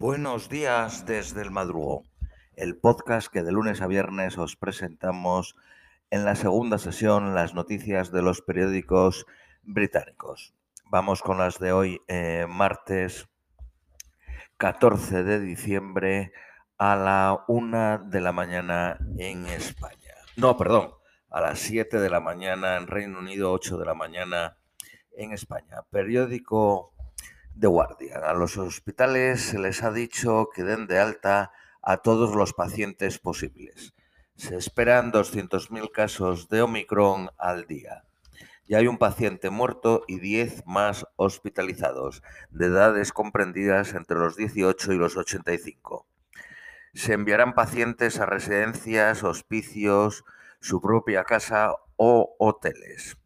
[0.00, 2.04] Buenos días desde el madrugón,
[2.54, 5.56] el podcast que de lunes a viernes os presentamos
[6.10, 9.26] en la segunda sesión las noticias de los periódicos
[9.64, 10.54] británicos.
[10.84, 13.28] Vamos con las de hoy, eh, martes
[14.58, 16.32] 14 de diciembre
[16.78, 20.14] a la una de la mañana en España.
[20.36, 20.92] No, perdón,
[21.28, 24.58] a las 7 de la mañana en Reino Unido, 8 de la mañana
[25.16, 25.82] en España.
[25.90, 26.94] Periódico
[27.58, 28.18] de guardia.
[28.18, 31.50] A los hospitales se les ha dicho que den de alta
[31.82, 33.94] a todos los pacientes posibles.
[34.36, 38.04] Se esperan 200.000 casos de Omicron al día.
[38.68, 44.92] Ya hay un paciente muerto y 10 más hospitalizados, de edades comprendidas entre los 18
[44.92, 46.06] y los 85.
[46.94, 50.24] Se enviarán pacientes a residencias, hospicios,
[50.60, 53.16] su propia casa o hoteles.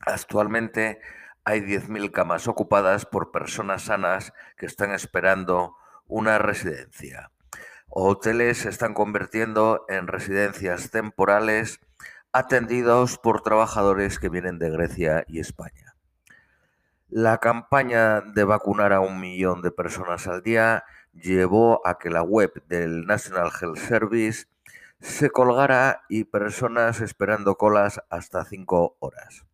[0.00, 1.00] Actualmente
[1.44, 7.30] hay 10.000 camas ocupadas por personas sanas que están esperando una residencia.
[7.88, 11.80] Hoteles se están convirtiendo en residencias temporales
[12.32, 15.94] atendidos por trabajadores que vienen de Grecia y España.
[17.10, 22.22] La campaña de vacunar a un millón de personas al día llevó a que la
[22.22, 24.46] web del National Health Service
[24.98, 29.44] se colgara y personas esperando colas hasta cinco horas.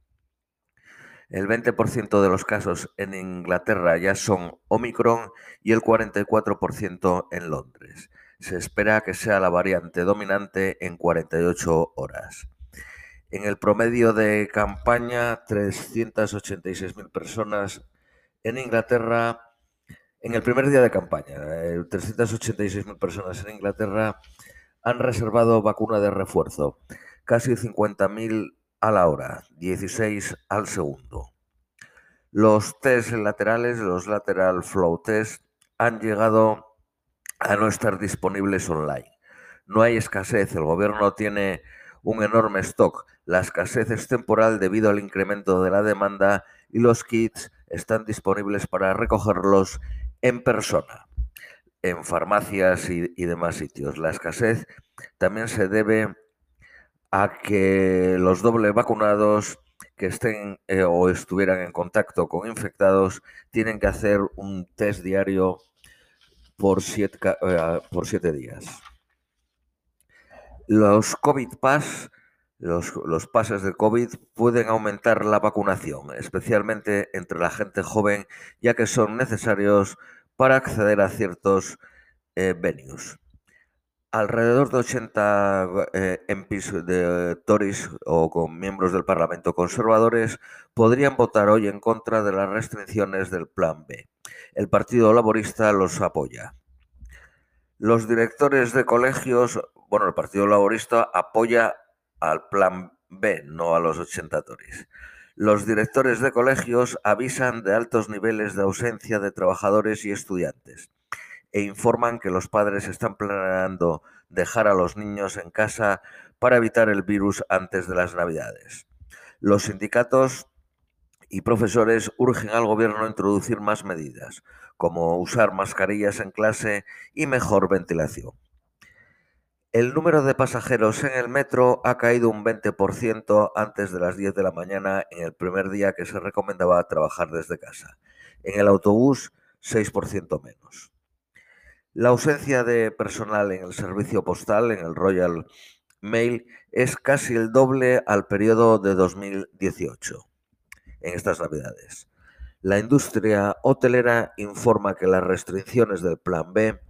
[1.31, 5.31] El 20% de los casos en Inglaterra ya son Omicron
[5.63, 8.11] y el 44% en Londres.
[8.41, 12.49] Se espera que sea la variante dominante en 48 horas.
[13.31, 17.85] En el promedio de campaña, 386.000 personas
[18.43, 19.43] en Inglaterra.
[20.21, 24.19] En el primer día de campaña, 386.000 eh, personas en Inglaterra
[24.83, 26.79] han reservado vacuna de refuerzo.
[27.25, 31.33] Casi 50.000 a la hora, 16 al segundo.
[32.31, 35.43] Los test laterales, los lateral flow test,
[35.79, 36.77] han llegado
[37.39, 39.11] a no estar disponibles online.
[39.67, 41.63] No hay escasez, el gobierno tiene
[42.03, 43.07] un enorme stock.
[43.25, 48.67] La escasez es temporal debido al incremento de la demanda y los kits están disponibles
[48.67, 49.81] para recogerlos
[50.23, 51.07] en persona,
[51.83, 53.99] en farmacias y, demás sitios.
[53.99, 54.67] La escasez
[55.19, 56.15] también se debe
[57.11, 59.59] a que los doble vacunados
[59.97, 65.59] que estén eh, o estuvieran en contacto con infectados tienen que hacer un test diario
[66.57, 68.65] por siete, eh, por siete días.
[70.67, 72.11] Los COVID Pass,
[72.59, 78.27] los, los pases de COVID, pueden aumentar la vacunación, especialmente entre la gente joven,
[78.61, 79.97] ya que son necesarios
[80.37, 81.79] para acceder a ciertos
[82.37, 83.19] eh, venues.
[84.11, 90.41] Alrededor de 80 eh, MPs de Tories o con miembros del Parlamento conservadores
[90.73, 94.09] podrían votar hoy en contra de las restricciones del Plan B.
[94.55, 96.55] El Partido Laborista los apoya.
[97.77, 99.61] Los directores de colegios,
[99.91, 101.77] bueno, el Partido Laborista apoya
[102.19, 104.89] al Plan B, no a los 80 Tories.
[105.35, 110.91] Los directores de colegios avisan de altos niveles de ausencia de trabajadores y estudiantes
[111.59, 116.03] e informan que los padres están planeando dejar a los niños en casa
[116.39, 118.87] para evitar el virus antes de las Navidades.
[119.41, 120.47] Los sindicatos
[121.29, 124.45] y profesores urgen al gobierno a introducir más medidas,
[124.77, 128.35] como usar mascarillas en clase y mejor ventilación.
[129.73, 134.33] El número de pasajeros en el metro ha caído un 20% antes de las 10
[134.33, 137.99] de la mañana en el primer día que se recomendaba trabajar desde casa.
[138.45, 140.93] En el autobús, 6% menos.
[141.99, 145.47] La ausencia de personal en el servicio postal, en el Royal
[146.01, 150.25] Mail, es casi el doble al periodo de 2018,
[151.01, 152.09] en estas navidades.
[152.61, 156.81] La industria hotelera informa que las restricciones del Plan B